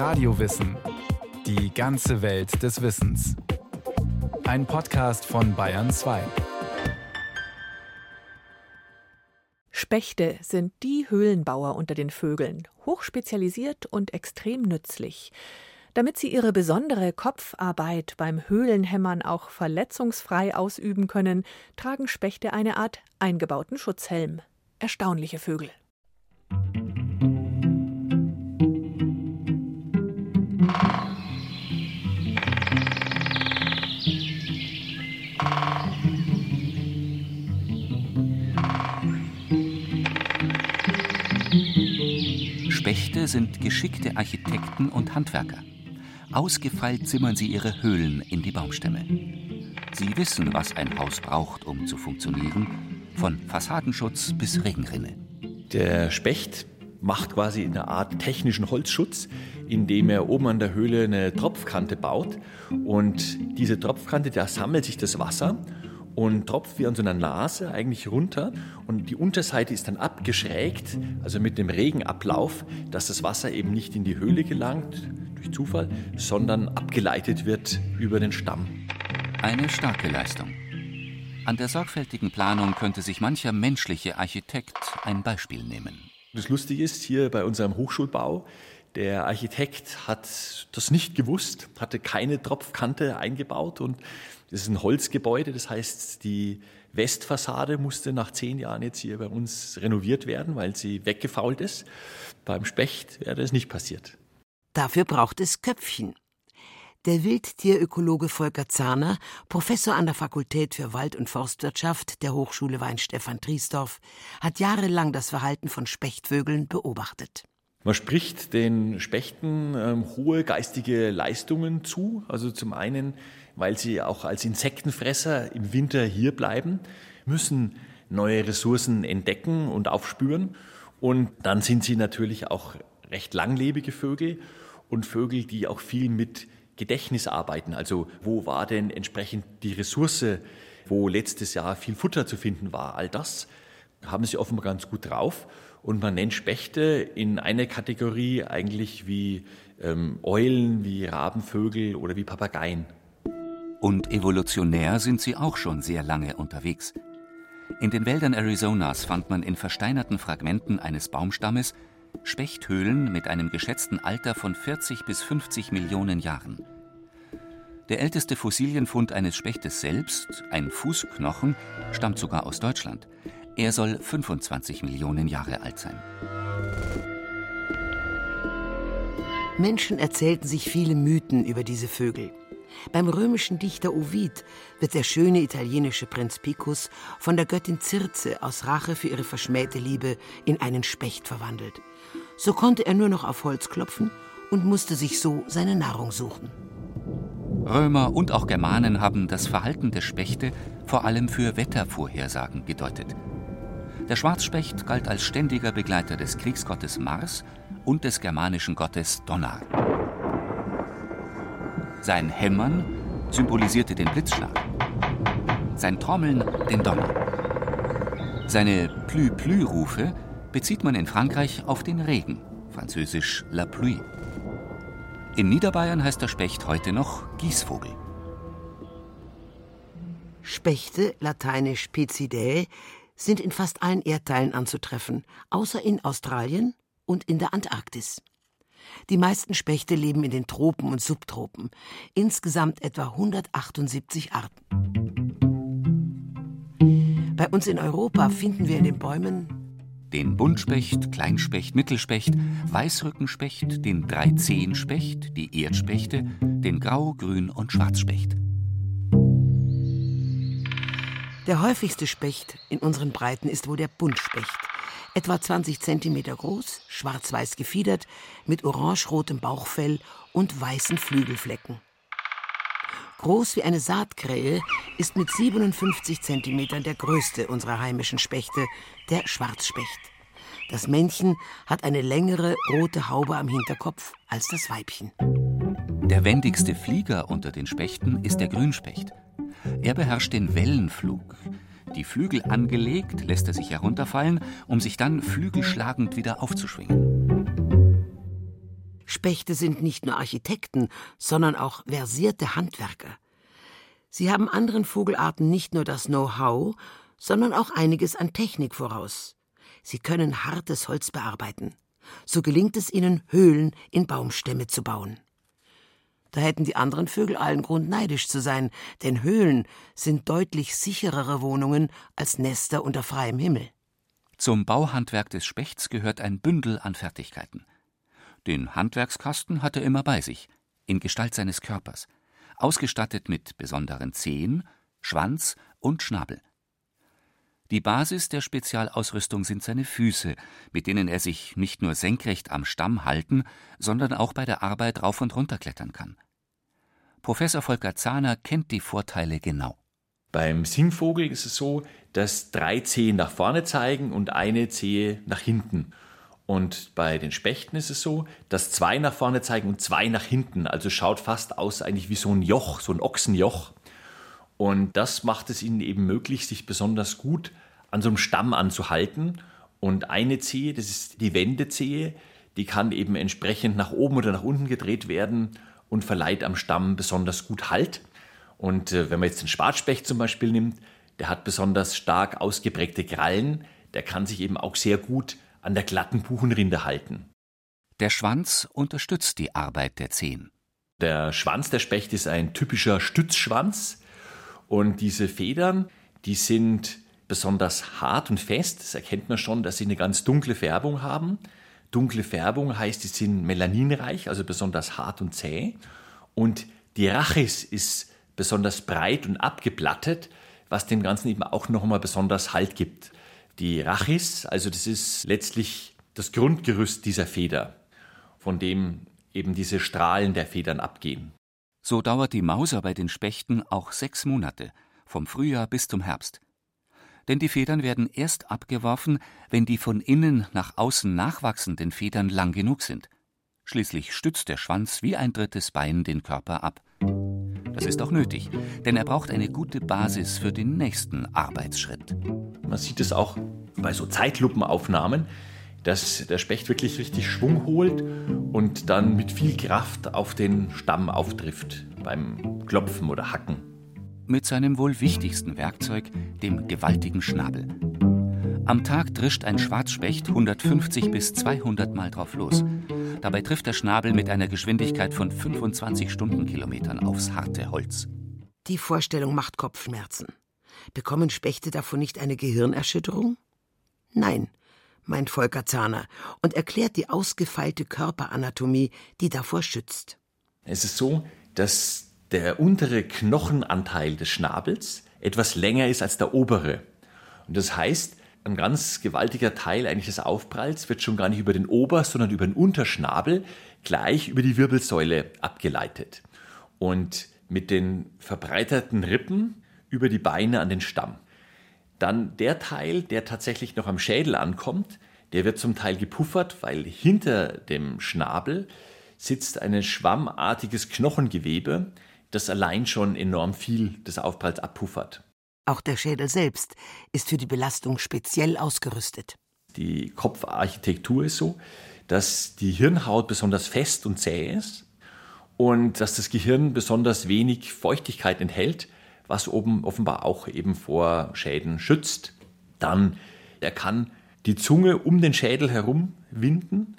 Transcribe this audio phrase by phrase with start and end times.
[0.00, 0.78] Radiowissen.
[1.44, 3.36] Die ganze Welt des Wissens.
[4.44, 6.22] Ein Podcast von Bayern 2.
[9.70, 15.32] Spechte sind die Höhlenbauer unter den Vögeln, hochspezialisiert und extrem nützlich.
[15.92, 21.44] Damit sie ihre besondere Kopfarbeit beim Höhlenhämmern auch verletzungsfrei ausüben können,
[21.76, 24.40] tragen Spechte eine Art eingebauten Schutzhelm.
[24.78, 25.70] Erstaunliche Vögel.
[42.68, 45.58] Spechte sind geschickte Architekten und Handwerker.
[46.30, 49.04] Ausgefeilt zimmern sie ihre Höhlen in die Baumstämme.
[49.92, 52.68] Sie wissen, was ein Haus braucht, um zu funktionieren,
[53.16, 55.16] von Fassadenschutz bis Regenrinne.
[55.72, 56.66] Der Specht
[57.00, 59.28] macht quasi eine Art technischen Holzschutz,
[59.66, 62.38] indem er oben an der Höhle eine Tropfkante baut.
[62.84, 65.58] Und diese Tropfkante, da sammelt sich das Wasser
[66.20, 68.52] und tropft wie an so einer Nase eigentlich runter.
[68.86, 73.96] Und die Unterseite ist dann abgeschrägt, also mit dem Regenablauf, dass das Wasser eben nicht
[73.96, 78.66] in die Höhle gelangt durch Zufall, sondern abgeleitet wird über den Stamm.
[79.40, 80.52] Eine starke Leistung.
[81.46, 85.98] An der sorgfältigen Planung könnte sich mancher menschliche Architekt ein Beispiel nehmen.
[86.34, 88.46] Das Lustige ist, hier bei unserem Hochschulbau,
[88.94, 93.98] der Architekt hat das nicht gewusst, hatte keine Tropfkante eingebaut und
[94.50, 96.60] das ist ein Holzgebäude, das heißt, die
[96.92, 101.84] Westfassade musste nach zehn Jahren jetzt hier bei uns renoviert werden, weil sie weggefault ist.
[102.44, 104.18] Beim Specht wäre das nicht passiert.
[104.72, 106.14] Dafür braucht es Köpfchen.
[107.06, 109.18] Der Wildtierökologe Volker Zahner,
[109.48, 114.00] Professor an der Fakultät für Wald- und Forstwirtschaft der Hochschule Weinstefan Triesdorf,
[114.40, 117.44] hat jahrelang das Verhalten von Spechtvögeln beobachtet.
[117.82, 122.24] Man spricht den Spechten ähm, hohe geistige Leistungen zu.
[122.28, 123.14] Also zum einen,
[123.56, 126.80] weil sie auch als Insektenfresser im Winter hier bleiben,
[127.24, 127.76] müssen
[128.10, 130.56] neue Ressourcen entdecken und aufspüren.
[131.00, 132.74] Und dann sind sie natürlich auch
[133.10, 134.40] recht langlebige Vögel
[134.90, 137.72] und Vögel, die auch viel mit Gedächtnis arbeiten.
[137.72, 140.24] Also wo war denn entsprechend die Ressource,
[140.86, 142.96] wo letztes Jahr viel Futter zu finden war?
[142.96, 143.48] All das
[144.04, 145.46] haben sie offenbar ganz gut drauf.
[145.82, 149.44] Und man nennt Spechte in einer Kategorie eigentlich wie
[149.80, 152.86] ähm, Eulen, wie Rabenvögel oder wie Papageien.
[153.80, 156.92] Und evolutionär sind sie auch schon sehr lange unterwegs.
[157.80, 161.74] In den Wäldern Arizonas fand man in versteinerten Fragmenten eines Baumstammes
[162.24, 166.58] Spechthöhlen mit einem geschätzten Alter von 40 bis 50 Millionen Jahren.
[167.88, 171.56] Der älteste Fossilienfund eines Spechtes selbst, ein Fußknochen,
[171.92, 173.08] stammt sogar aus Deutschland.
[173.60, 176.02] Er soll 25 Millionen Jahre alt sein.
[179.58, 182.32] Menschen erzählten sich viele Mythen über diese Vögel.
[182.90, 184.46] Beim römischen Dichter Ovid
[184.78, 186.88] wird der schöne italienische Prinz Picus
[187.18, 190.16] von der Göttin Circe aus Rache für ihre verschmähte Liebe
[190.46, 191.82] in einen Specht verwandelt.
[192.38, 194.10] So konnte er nur noch auf Holz klopfen
[194.50, 196.50] und musste sich so seine Nahrung suchen.
[197.66, 200.50] Römer und auch Germanen haben das Verhalten der Spechte
[200.86, 203.14] vor allem für Wettervorhersagen gedeutet.
[204.10, 207.44] Der Schwarzspecht galt als ständiger Begleiter des Kriegsgottes Mars
[207.84, 209.60] und des germanischen Gottes Donner.
[212.00, 212.84] Sein Hämmern
[213.30, 214.50] symbolisierte den Blitzschlag,
[215.76, 217.14] sein Trommeln den Donner.
[218.48, 220.12] Seine Plü-Plü-Rufe
[220.50, 224.00] bezieht man in Frankreich auf den Regen, französisch La Pluie.
[225.36, 227.92] In Niederbayern heißt der Specht heute noch Gießvogel.
[230.42, 232.66] Spechte, lateinisch Picidae,
[233.20, 238.22] sind in fast allen Erdteilen anzutreffen, außer in Australien und in der Antarktis.
[239.10, 241.70] Die meisten Spechte leben in den Tropen und Subtropen,
[242.14, 244.64] insgesamt etwa 178 Arten.
[247.36, 249.60] Bei uns in Europa finden wir in den Bäumen
[250.12, 252.34] den Buntspecht, Kleinspecht, Mittelspecht,
[252.66, 258.39] Weißrückenspecht, den Dreizehenspecht, die Erdspechte, den Grau-, Grün- und Schwarzspecht.
[261.50, 264.56] Der häufigste Specht in unseren Breiten ist wohl der Buntspecht.
[265.16, 268.06] Etwa 20 cm groß, schwarz-weiß gefiedert,
[268.46, 269.98] mit orange-rotem Bauchfell
[270.32, 271.80] und weißen Flügelflecken.
[273.18, 274.60] Groß wie eine Saatkrähe
[274.96, 278.64] ist mit 57 cm der größte unserer heimischen Spechte,
[279.08, 279.98] der Schwarzspecht.
[280.70, 281.34] Das Männchen
[281.66, 285.10] hat eine längere rote Haube am Hinterkopf als das Weibchen.
[285.18, 289.10] Der wendigste Flieger unter den Spechten ist der Grünspecht.
[289.82, 291.36] Er beherrscht den Wellenflug.
[291.96, 297.20] Die Flügel angelegt, lässt er sich herunterfallen, um sich dann flügelschlagend wieder aufzuschwingen.
[299.04, 300.88] Spechte sind nicht nur Architekten,
[301.18, 303.08] sondern auch versierte Handwerker.
[304.08, 306.76] Sie haben anderen Vogelarten nicht nur das Know-how,
[307.16, 309.36] sondern auch einiges an Technik voraus.
[309.82, 311.74] Sie können hartes Holz bearbeiten.
[312.24, 315.18] So gelingt es ihnen, Höhlen in Baumstämme zu bauen.
[316.30, 318.70] Da hätten die anderen Vögel allen Grund neidisch zu sein,
[319.02, 323.68] denn Höhlen sind deutlich sicherere Wohnungen als Nester unter freiem Himmel.
[324.36, 327.66] Zum Bauhandwerk des Spechts gehört ein Bündel an Fertigkeiten.
[328.46, 330.48] Den Handwerkskasten hat er immer bei sich,
[330.86, 332.06] in Gestalt seines Körpers,
[332.56, 334.66] ausgestattet mit besonderen Zehen,
[335.00, 336.40] Schwanz und Schnabel.
[337.70, 340.34] Die Basis der Spezialausrüstung sind seine Füße,
[340.72, 343.44] mit denen er sich nicht nur senkrecht am Stamm halten,
[343.78, 346.16] sondern auch bei der Arbeit rauf und runter klettern kann.
[347.22, 349.76] Professor Volker Zahner kennt die Vorteile genau.
[350.32, 355.40] Beim Singvogel ist es so, dass drei Zehen nach vorne zeigen und eine Zehe nach
[355.40, 355.92] hinten.
[356.46, 360.24] Und bei den Spechten ist es so, dass zwei nach vorne zeigen und zwei nach
[360.24, 360.66] hinten.
[360.66, 363.72] Also schaut fast aus eigentlich wie so ein Joch, so ein Ochsenjoch.
[364.56, 367.52] Und das macht es ihnen eben möglich, sich besonders gut
[367.90, 369.40] an so einem Stamm anzuhalten.
[369.80, 372.14] Und eine Zehe, das ist die Wendezehe,
[372.56, 375.50] die kann eben entsprechend nach oben oder nach unten gedreht werden
[375.88, 378.02] und verleiht am Stamm besonders gut Halt.
[378.58, 380.78] Und äh, wenn man jetzt den Schwarzspecht zum Beispiel nimmt,
[381.18, 383.64] der hat besonders stark ausgeprägte Krallen,
[383.94, 387.30] der kann sich eben auch sehr gut an der glatten Buchenrinde halten.
[388.00, 390.50] Der Schwanz unterstützt die Arbeit der Zehen.
[391.00, 394.02] Der Schwanz der Specht ist ein typischer Stützschwanz.
[394.68, 395.90] Und diese Federn,
[396.24, 396.98] die sind
[397.30, 398.80] besonders hart und fest.
[398.80, 401.38] Das erkennt man schon, dass sie eine ganz dunkle Färbung haben.
[401.92, 405.76] Dunkle Färbung heißt, sie sind melaninreich, also besonders hart und zäh.
[406.34, 406.66] Und
[406.96, 410.28] die Rachis ist besonders breit und abgeplattet,
[410.68, 413.12] was dem Ganzen eben auch nochmal besonders Halt gibt.
[413.60, 417.76] Die Rachis, also das ist letztlich das Grundgerüst dieser Feder,
[418.38, 421.30] von dem eben diese Strahlen der Federn abgehen.
[421.80, 424.72] So dauert die Mauser bei den Spechten auch sechs Monate,
[425.06, 426.40] vom Frühjahr bis zum Herbst.
[427.28, 429.18] Denn die Federn werden erst abgeworfen,
[429.50, 433.08] wenn die von innen nach außen nachwachsenden Federn lang genug sind.
[433.64, 436.80] Schließlich stützt der Schwanz wie ein drittes Bein den Körper ab.
[437.72, 438.50] Das ist auch nötig,
[438.84, 442.16] denn er braucht eine gute Basis für den nächsten Arbeitsschritt.
[442.66, 443.36] Man sieht es auch
[443.76, 445.26] bei so Zeitlupenaufnahmen,
[445.84, 448.02] dass der Specht wirklich richtig Schwung holt
[448.52, 453.69] und dann mit viel Kraft auf den Stamm auftrifft beim Klopfen oder Hacken.
[454.30, 456.08] Mit seinem wohl wichtigsten Werkzeug,
[456.40, 457.66] dem gewaltigen Schnabel.
[458.64, 462.62] Am Tag drischt ein Schwarzspecht 150 bis 200 Mal drauf los.
[463.22, 468.06] Dabei trifft der Schnabel mit einer Geschwindigkeit von 25 Stundenkilometern aufs harte Holz.
[468.68, 470.28] Die Vorstellung macht Kopfschmerzen.
[470.94, 473.36] Bekommen Spechte davon nicht eine Gehirnerschütterung?
[474.12, 474.48] Nein,
[475.06, 476.06] meint Volker Zahner
[476.40, 480.18] und erklärt die ausgefeilte Körperanatomie, die davor schützt.
[480.62, 481.24] Es ist so,
[481.56, 486.80] dass der untere Knochenanteil des Schnabels etwas länger ist als der obere.
[487.46, 491.52] Und das heißt, ein ganz gewaltiger Teil eigentlich des Aufpralls wird schon gar nicht über
[491.52, 493.44] den Ober-, sondern über den Unterschnabel
[493.82, 496.22] gleich über die Wirbelsäule abgeleitet.
[496.78, 501.16] Und mit den verbreiterten Rippen über die Beine an den Stamm.
[501.98, 504.98] Dann der Teil, der tatsächlich noch am Schädel ankommt,
[505.32, 508.68] der wird zum Teil gepuffert, weil hinter dem Schnabel
[509.18, 511.92] sitzt ein schwammartiges Knochengewebe,
[512.30, 515.24] das allein schon enorm viel des Aufpralls abpuffert.
[515.66, 516.74] Auch der Schädel selbst
[517.12, 519.36] ist für die Belastung speziell ausgerüstet.
[519.76, 521.58] Die Kopfarchitektur ist so,
[522.08, 524.86] dass die Hirnhaut besonders fest und zäh ist
[525.56, 528.88] und dass das Gehirn besonders wenig Feuchtigkeit enthält,
[529.28, 532.34] was oben offenbar auch eben vor Schäden schützt.
[532.80, 533.16] Dann,
[533.60, 534.10] er kann
[534.46, 536.96] die Zunge um den Schädel herum winden,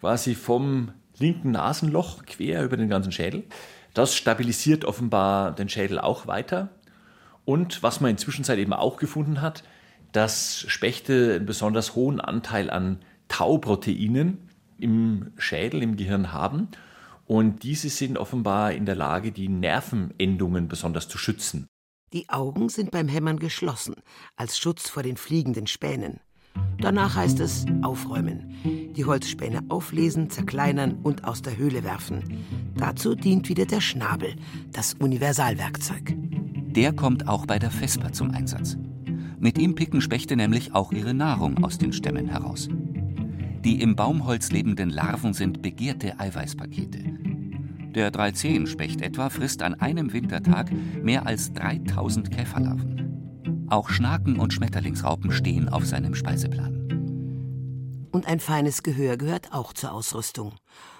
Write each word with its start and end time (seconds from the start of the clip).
quasi 0.00 0.34
vom 0.34 0.92
linken 1.18 1.50
Nasenloch 1.50 2.24
quer 2.24 2.64
über 2.64 2.76
den 2.76 2.88
ganzen 2.88 3.12
Schädel. 3.12 3.44
Das 3.94 4.14
stabilisiert 4.14 4.84
offenbar 4.84 5.54
den 5.54 5.68
Schädel 5.68 5.98
auch 5.98 6.26
weiter. 6.26 6.68
Und 7.44 7.82
was 7.82 8.00
man 8.00 8.12
inzwischen 8.12 8.44
eben 8.58 8.72
auch 8.72 8.96
gefunden 8.96 9.40
hat, 9.40 9.64
dass 10.12 10.64
Spechte 10.68 11.34
einen 11.36 11.46
besonders 11.46 11.94
hohen 11.94 12.20
Anteil 12.20 12.70
an 12.70 13.00
Tauproteinen 13.28 14.48
im 14.78 15.32
Schädel, 15.36 15.82
im 15.82 15.96
Gehirn 15.96 16.32
haben 16.32 16.68
und 17.26 17.62
diese 17.62 17.90
sind 17.90 18.18
offenbar 18.18 18.72
in 18.72 18.86
der 18.86 18.96
Lage, 18.96 19.30
die 19.30 19.48
Nervenendungen 19.48 20.66
besonders 20.66 21.08
zu 21.08 21.16
schützen. 21.16 21.68
Die 22.12 22.28
Augen 22.28 22.68
sind 22.68 22.90
beim 22.90 23.06
Hämmern 23.06 23.38
geschlossen, 23.38 23.94
als 24.34 24.58
Schutz 24.58 24.88
vor 24.88 25.04
den 25.04 25.16
fliegenden 25.16 25.68
Spänen. 25.68 26.18
Danach 26.80 27.16
heißt 27.16 27.40
es 27.40 27.66
aufräumen, 27.82 28.54
die 28.96 29.04
Holzspäne 29.04 29.62
auflesen, 29.68 30.30
zerkleinern 30.30 30.98
und 31.02 31.24
aus 31.24 31.42
der 31.42 31.56
Höhle 31.56 31.84
werfen. 31.84 32.22
Dazu 32.76 33.14
dient 33.14 33.48
wieder 33.48 33.66
der 33.66 33.80
Schnabel, 33.80 34.34
das 34.72 34.94
Universalwerkzeug. 34.94 36.14
Der 36.70 36.92
kommt 36.92 37.28
auch 37.28 37.46
bei 37.46 37.58
der 37.58 37.70
Vesper 37.70 38.12
zum 38.12 38.30
Einsatz. 38.30 38.78
Mit 39.38 39.58
ihm 39.58 39.74
picken 39.74 40.00
Spechte 40.00 40.36
nämlich 40.36 40.74
auch 40.74 40.92
ihre 40.92 41.14
Nahrung 41.14 41.62
aus 41.64 41.78
den 41.78 41.92
Stämmen 41.92 42.28
heraus. 42.28 42.68
Die 43.64 43.82
im 43.82 43.94
Baumholz 43.94 44.50
lebenden 44.50 44.88
Larven 44.88 45.34
sind 45.34 45.60
begehrte 45.60 46.18
Eiweißpakete. 46.18 46.98
Der 47.94 48.10
Dreizehenspecht 48.10 49.02
etwa 49.02 49.28
frisst 49.28 49.62
an 49.62 49.74
einem 49.74 50.12
Wintertag 50.12 50.70
mehr 51.02 51.26
als 51.26 51.52
3000 51.52 52.30
Käferlarven. 52.30 52.99
Auch 53.70 53.88
Schnaken 53.88 54.40
und 54.40 54.52
Schmetterlingsraupen 54.52 55.30
stehen 55.30 55.68
auf 55.68 55.86
seinem 55.86 56.16
Speiseplan. 56.16 58.08
Und 58.10 58.26
ein 58.26 58.40
feines 58.40 58.82
Gehör 58.82 59.16
gehört 59.16 59.52
auch 59.52 59.72
zur 59.72 59.92
Ausrüstung. 59.92 60.56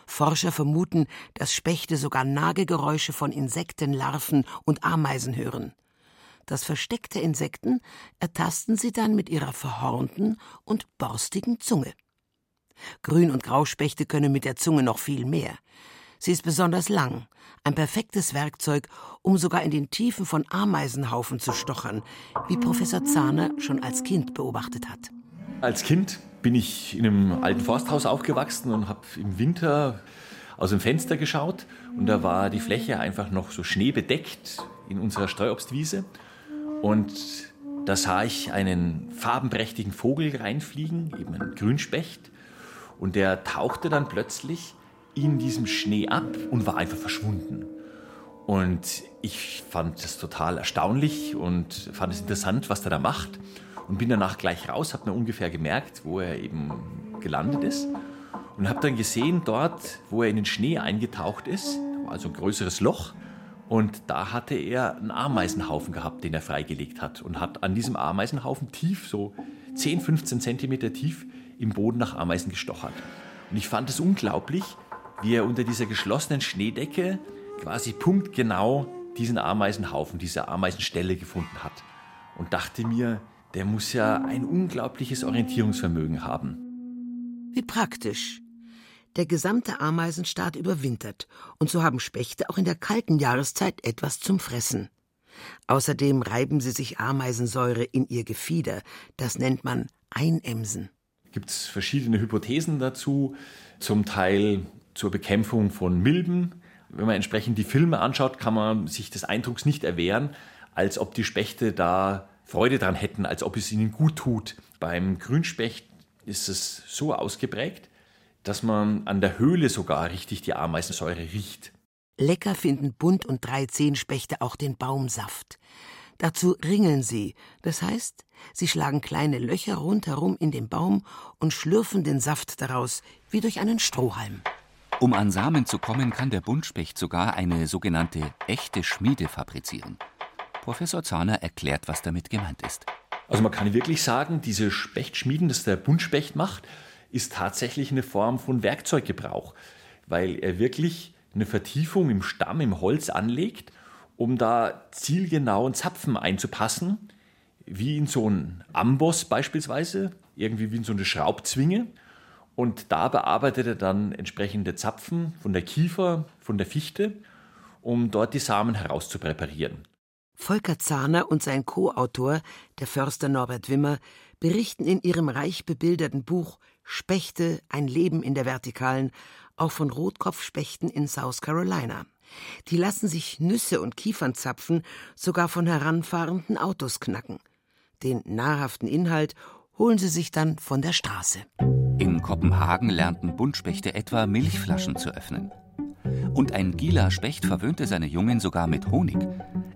Forscher 0.06 0.52
vermuten, 0.52 1.06
dass 1.34 1.52
Spechte 1.52 1.96
sogar 1.96 2.24
Nagegeräusche 2.24 3.12
von 3.12 3.32
Insektenlarven 3.32 4.44
und 4.64 4.84
Ameisen 4.84 5.34
hören. 5.34 5.72
Das 6.46 6.62
versteckte 6.62 7.18
Insekten 7.18 7.80
ertasten 8.20 8.76
sie 8.76 8.92
dann 8.92 9.16
mit 9.16 9.28
ihrer 9.28 9.52
verhornten 9.52 10.36
und 10.62 10.86
borstigen 10.96 11.58
Zunge. 11.58 11.92
Grün- 13.02 13.32
und 13.32 13.42
Grauspechte 13.42 14.06
können 14.06 14.30
mit 14.30 14.44
der 14.44 14.54
Zunge 14.54 14.84
noch 14.84 15.00
viel 15.00 15.24
mehr. 15.24 15.58
Sie 16.22 16.32
ist 16.32 16.42
besonders 16.42 16.90
lang, 16.90 17.26
ein 17.64 17.74
perfektes 17.74 18.34
Werkzeug, 18.34 18.88
um 19.22 19.38
sogar 19.38 19.62
in 19.62 19.70
den 19.70 19.88
Tiefen 19.88 20.26
von 20.26 20.44
Ameisenhaufen 20.50 21.40
zu 21.40 21.52
stochern, 21.52 22.02
wie 22.46 22.58
Professor 22.58 23.02
Zahner 23.06 23.52
schon 23.56 23.82
als 23.82 24.04
Kind 24.04 24.34
beobachtet 24.34 24.90
hat. 24.90 24.98
Als 25.62 25.82
Kind 25.82 26.20
bin 26.42 26.54
ich 26.54 26.98
in 26.98 27.06
einem 27.06 27.42
alten 27.42 27.60
Forsthaus 27.60 28.04
aufgewachsen 28.04 28.70
und 28.70 28.86
habe 28.86 29.00
im 29.16 29.38
Winter 29.38 30.00
aus 30.58 30.68
dem 30.68 30.80
Fenster 30.80 31.16
geschaut. 31.16 31.64
Und 31.96 32.04
da 32.04 32.22
war 32.22 32.50
die 32.50 32.60
Fläche 32.60 33.00
einfach 33.00 33.30
noch 33.30 33.50
so 33.50 33.64
schneebedeckt 33.64 34.62
in 34.90 35.00
unserer 35.00 35.26
Streuobstwiese. 35.26 36.04
Und 36.82 37.14
da 37.86 37.96
sah 37.96 38.24
ich 38.24 38.52
einen 38.52 39.10
farbenprächtigen 39.12 39.92
Vogel 39.92 40.36
reinfliegen, 40.36 41.16
eben 41.18 41.32
einen 41.32 41.54
Grünspecht. 41.54 42.30
Und 42.98 43.16
der 43.16 43.42
tauchte 43.42 43.88
dann 43.88 44.06
plötzlich 44.06 44.74
in 45.14 45.38
diesem 45.38 45.66
Schnee 45.66 46.08
ab 46.08 46.36
und 46.50 46.66
war 46.66 46.76
einfach 46.76 46.96
verschwunden. 46.96 47.66
Und 48.46 49.02
ich 49.22 49.62
fand 49.68 50.02
das 50.02 50.18
total 50.18 50.58
erstaunlich 50.58 51.36
und 51.36 51.72
fand 51.92 52.12
es 52.12 52.20
interessant, 52.20 52.70
was 52.70 52.82
der 52.82 52.90
da 52.90 52.98
macht 52.98 53.38
und 53.88 53.98
bin 53.98 54.08
danach 54.08 54.38
gleich 54.38 54.68
raus, 54.68 54.94
habe 54.94 55.10
mir 55.10 55.16
ungefähr 55.16 55.50
gemerkt, 55.50 56.02
wo 56.04 56.20
er 56.20 56.38
eben 56.38 56.72
gelandet 57.20 57.64
ist 57.64 57.86
und 58.56 58.68
habe 58.68 58.80
dann 58.80 58.96
gesehen, 58.96 59.42
dort, 59.44 59.98
wo 60.10 60.22
er 60.22 60.28
in 60.28 60.36
den 60.36 60.44
Schnee 60.44 60.78
eingetaucht 60.78 61.48
ist, 61.48 61.78
also 62.08 62.28
ein 62.28 62.34
größeres 62.34 62.80
Loch, 62.80 63.12
und 63.68 64.02
da 64.08 64.32
hatte 64.32 64.56
er 64.56 64.96
einen 64.96 65.12
Ameisenhaufen 65.12 65.92
gehabt, 65.92 66.24
den 66.24 66.34
er 66.34 66.40
freigelegt 66.40 67.00
hat 67.00 67.22
und 67.22 67.38
hat 67.38 67.62
an 67.62 67.76
diesem 67.76 67.94
Ameisenhaufen 67.94 68.72
tief, 68.72 69.06
so 69.06 69.32
10, 69.76 70.00
15 70.00 70.40
Zentimeter 70.40 70.92
tief, 70.92 71.24
im 71.60 71.70
Boden 71.70 71.98
nach 71.98 72.16
Ameisen 72.16 72.50
gestochert. 72.50 72.92
Und 73.50 73.56
ich 73.56 73.68
fand 73.68 73.88
es 73.88 74.00
unglaublich, 74.00 74.64
wie 75.22 75.34
er 75.34 75.44
unter 75.44 75.64
dieser 75.64 75.86
geschlossenen 75.86 76.40
Schneedecke 76.40 77.18
quasi 77.60 77.92
punktgenau 77.92 78.86
diesen 79.16 79.38
Ameisenhaufen, 79.38 80.18
diese 80.18 80.48
Ameisenstelle 80.48 81.16
gefunden 81.16 81.62
hat. 81.62 81.72
Und 82.36 82.52
dachte 82.52 82.86
mir, 82.86 83.20
der 83.54 83.64
muss 83.64 83.92
ja 83.92 84.24
ein 84.24 84.44
unglaubliches 84.44 85.24
Orientierungsvermögen 85.24 86.24
haben. 86.24 87.50
Wie 87.52 87.62
praktisch. 87.62 88.40
Der 89.16 89.26
gesamte 89.26 89.80
Ameisenstaat 89.80 90.54
überwintert, 90.54 91.26
und 91.58 91.68
so 91.68 91.82
haben 91.82 91.98
Spechte 91.98 92.48
auch 92.48 92.58
in 92.58 92.64
der 92.64 92.76
kalten 92.76 93.18
Jahreszeit 93.18 93.84
etwas 93.84 94.20
zum 94.20 94.38
Fressen. 94.38 94.88
Außerdem 95.66 96.22
reiben 96.22 96.60
sie 96.60 96.70
sich 96.70 97.00
Ameisensäure 97.00 97.82
in 97.82 98.06
ihr 98.06 98.24
Gefieder, 98.24 98.82
das 99.16 99.36
nennt 99.36 99.64
man 99.64 99.88
Einemsen. 100.10 100.90
Gibt 101.32 101.50
es 101.50 101.66
verschiedene 101.66 102.20
Hypothesen 102.20 102.78
dazu, 102.78 103.34
zum 103.80 104.04
Teil 104.04 104.66
zur 105.00 105.11
Bekämpfung 105.11 105.71
von 105.71 105.99
Milben. 105.99 106.61
Wenn 106.90 107.07
man 107.07 107.14
entsprechend 107.14 107.57
die 107.57 107.64
Filme 107.64 108.00
anschaut, 108.00 108.38
kann 108.38 108.52
man 108.52 108.87
sich 108.87 109.09
des 109.09 109.25
Eindrucks 109.25 109.64
nicht 109.64 109.83
erwehren, 109.83 110.37
als 110.75 110.99
ob 110.99 111.14
die 111.14 111.25
Spechte 111.25 111.73
da 111.73 112.28
Freude 112.45 112.78
daran 112.78 112.97
hätten, 112.97 113.25
als 113.25 113.42
ob 113.42 113.57
es 113.57 113.73
ihnen 113.73 113.92
gut 113.92 114.16
tut. 114.16 114.57
Beim 114.78 115.19
Grünspecht 115.19 115.87
ist 116.26 116.50
es 116.50 116.83
so 116.87 117.14
ausgeprägt, 117.14 117.88
dass 118.42 118.62
man 118.62 119.07
an 119.07 119.23
der 119.23 119.38
Höhle 119.38 119.71
sogar 119.71 120.11
richtig 120.11 120.42
die 120.42 120.52
Ameisensäure 120.52 121.33
riecht. 121.33 121.73
Lecker 122.19 122.54
finden 122.54 122.92
Bunt- 122.92 123.25
und 123.25 123.47
Dreizehnspechte 123.47 124.42
auch 124.42 124.54
den 124.54 124.76
Baumsaft. 124.76 125.59
Dazu 126.19 126.59
ringeln 126.62 127.02
sie, 127.02 127.35
das 127.62 127.80
heißt, 127.80 128.26
sie 128.52 128.69
schlagen 128.69 129.00
kleine 129.00 129.38
Löcher 129.38 129.76
rundherum 129.76 130.37
in 130.38 130.50
den 130.50 130.69
Baum 130.69 131.07
und 131.38 131.54
schlürfen 131.54 132.04
den 132.04 132.21
Saft 132.21 132.61
daraus 132.61 133.00
wie 133.30 133.40
durch 133.40 133.61
einen 133.61 133.78
Strohhalm. 133.78 134.42
Um 135.00 135.14
an 135.14 135.30
Samen 135.30 135.64
zu 135.64 135.78
kommen, 135.78 136.11
kann 136.11 136.28
der 136.28 136.42
Buntspecht 136.42 136.99
sogar 136.99 137.33
eine 137.33 137.66
sogenannte 137.66 138.35
echte 138.47 138.85
Schmiede 138.85 139.28
fabrizieren. 139.28 139.97
Professor 140.61 141.02
Zahner 141.02 141.42
erklärt, 141.42 141.88
was 141.88 142.02
damit 142.02 142.28
gemeint 142.28 142.61
ist. 142.61 142.85
Also 143.26 143.42
man 143.42 143.50
kann 143.50 143.73
wirklich 143.73 144.02
sagen, 144.02 144.42
diese 144.42 144.71
Spechtschmieden, 144.71 145.49
das 145.49 145.64
der 145.64 145.76
Buntspecht 145.76 146.37
macht, 146.37 146.69
ist 147.11 147.33
tatsächlich 147.33 147.90
eine 147.90 148.02
Form 148.02 148.38
von 148.38 148.62
Werkzeuggebrauch, 148.62 149.54
weil 150.07 150.38
er 150.38 150.59
wirklich 150.59 151.14
eine 151.35 151.47
Vertiefung 151.47 152.11
im 152.11 152.21
Stamm, 152.21 152.61
im 152.61 152.83
Holz 152.83 153.09
anlegt, 153.09 153.73
um 154.19 154.37
da 154.37 154.83
zielgenau 154.90 155.64
einen 155.64 155.73
Zapfen 155.73 156.19
einzupassen, 156.19 157.09
wie 157.64 157.97
in 157.97 158.07
so 158.07 158.26
einen 158.26 158.64
Amboss 158.75 159.25
beispielsweise, 159.25 160.11
irgendwie 160.37 160.73
wie 160.73 160.76
in 160.76 160.85
so 160.85 160.92
eine 160.92 161.07
Schraubzwinge. 161.07 161.87
Und 162.60 162.92
da 162.92 163.08
bearbeitet 163.08 163.66
er 163.66 163.74
dann 163.74 164.12
entsprechende 164.12 164.74
Zapfen 164.74 165.32
von 165.40 165.54
der 165.54 165.62
Kiefer, 165.62 166.26
von 166.38 166.58
der 166.58 166.66
Fichte, 166.66 167.14
um 167.80 168.10
dort 168.10 168.34
die 168.34 168.38
Samen 168.38 168.74
herauszupräparieren. 168.74 169.88
Volker 170.34 170.78
Zahner 170.78 171.30
und 171.30 171.42
sein 171.42 171.64
Co-Autor, 171.64 172.42
der 172.78 172.86
Förster 172.86 173.30
Norbert 173.30 173.70
Wimmer, 173.70 173.98
berichten 174.40 174.84
in 174.84 175.00
ihrem 175.00 175.30
reich 175.30 175.64
bebilderten 175.64 176.22
Buch 176.22 176.58
Spechte, 176.82 177.62
ein 177.70 177.88
Leben 177.88 178.22
in 178.22 178.34
der 178.34 178.44
Vertikalen, 178.44 179.10
auch 179.56 179.72
von 179.72 179.88
Rotkopfspechten 179.88 180.90
in 180.90 181.08
South 181.08 181.40
Carolina. 181.40 182.04
Die 182.68 182.76
lassen 182.76 183.08
sich 183.08 183.40
Nüsse 183.40 183.80
und 183.80 183.96
Kiefernzapfen 183.96 184.82
sogar 185.16 185.48
von 185.48 185.66
heranfahrenden 185.66 186.58
Autos 186.58 187.00
knacken. 187.00 187.38
Den 188.02 188.20
nahrhaften 188.26 188.86
Inhalt 188.86 189.34
holen 189.78 189.96
sie 189.96 190.08
sich 190.08 190.30
dann 190.30 190.58
von 190.58 190.82
der 190.82 190.92
Straße. 190.92 191.38
In 192.00 192.23
Kopenhagen 192.23 192.88
lernten 192.88 193.37
Buntspechte 193.37 193.95
etwa 193.95 194.26
Milchflaschen 194.26 194.97
zu 194.97 195.11
öffnen. 195.11 195.52
Und 196.33 196.52
ein 196.52 196.75
Gila 196.75 197.11
Specht 197.11 197.45
verwöhnte 197.45 197.87
seine 197.87 198.07
Jungen 198.07 198.40
sogar 198.40 198.66
mit 198.66 198.90
Honig. 198.90 199.19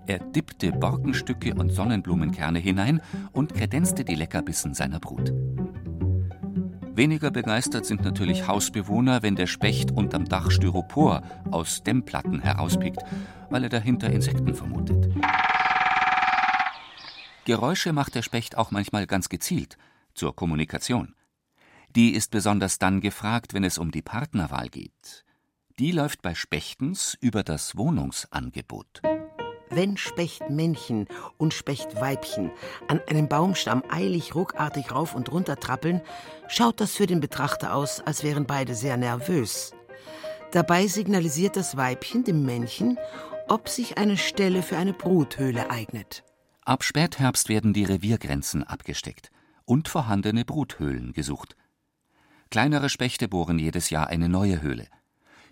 Er 0.06 0.20
dippte 0.20 0.72
Borkenstücke 0.72 1.54
und 1.54 1.68
Sonnenblumenkerne 1.68 2.60
hinein 2.60 3.02
und 3.32 3.52
kredenzte 3.52 4.06
die 4.06 4.14
Leckerbissen 4.14 4.72
seiner 4.72 5.00
Brut. 5.00 5.34
Weniger 6.94 7.30
begeistert 7.30 7.84
sind 7.84 8.02
natürlich 8.02 8.48
Hausbewohner, 8.48 9.22
wenn 9.22 9.36
der 9.36 9.46
Specht 9.46 9.90
unterm 9.90 10.24
Dach 10.24 10.50
Styropor 10.50 11.20
aus 11.50 11.82
Dämmplatten 11.82 12.40
herauspickt, 12.40 13.02
weil 13.50 13.64
er 13.64 13.68
dahinter 13.68 14.08
Insekten 14.08 14.54
vermutet. 14.54 15.10
Geräusche 17.44 17.92
macht 17.92 18.14
der 18.14 18.22
Specht 18.22 18.56
auch 18.56 18.70
manchmal 18.70 19.06
ganz 19.06 19.28
gezielt 19.28 19.76
zur 20.14 20.34
Kommunikation. 20.34 21.14
Die 21.96 22.12
ist 22.12 22.32
besonders 22.32 22.78
dann 22.78 23.00
gefragt, 23.00 23.54
wenn 23.54 23.62
es 23.62 23.78
um 23.78 23.92
die 23.92 24.02
Partnerwahl 24.02 24.68
geht. 24.68 25.24
Die 25.78 25.92
läuft 25.92 26.22
bei 26.22 26.34
Spechtens 26.34 27.16
über 27.20 27.44
das 27.44 27.76
Wohnungsangebot. 27.76 29.02
Wenn 29.70 29.96
Spechtmännchen 29.96 31.06
und 31.36 31.54
Spechtweibchen 31.54 32.50
an 32.88 33.00
einem 33.08 33.28
Baumstamm 33.28 33.82
eilig 33.88 34.34
ruckartig 34.34 34.92
rauf 34.92 35.14
und 35.14 35.30
runter 35.32 35.56
trappeln, 35.56 36.00
schaut 36.48 36.80
das 36.80 36.94
für 36.94 37.06
den 37.06 37.20
Betrachter 37.20 37.74
aus, 37.74 38.00
als 38.00 38.22
wären 38.22 38.46
beide 38.46 38.74
sehr 38.74 38.96
nervös. 38.96 39.72
Dabei 40.52 40.86
signalisiert 40.86 41.56
das 41.56 41.76
Weibchen 41.76 42.24
dem 42.24 42.44
Männchen, 42.44 42.98
ob 43.48 43.68
sich 43.68 43.98
eine 43.98 44.16
Stelle 44.16 44.62
für 44.62 44.76
eine 44.76 44.92
Bruthöhle 44.92 45.70
eignet. 45.70 46.24
Ab 46.64 46.84
Spätherbst 46.84 47.48
werden 47.48 47.72
die 47.72 47.84
Reviergrenzen 47.84 48.62
abgesteckt 48.62 49.30
und 49.64 49.88
vorhandene 49.88 50.44
Bruthöhlen 50.44 51.12
gesucht. 51.12 51.56
Kleinere 52.54 52.88
Spechte 52.88 53.26
bohren 53.26 53.58
jedes 53.58 53.90
Jahr 53.90 54.06
eine 54.06 54.28
neue 54.28 54.62
Höhle. 54.62 54.86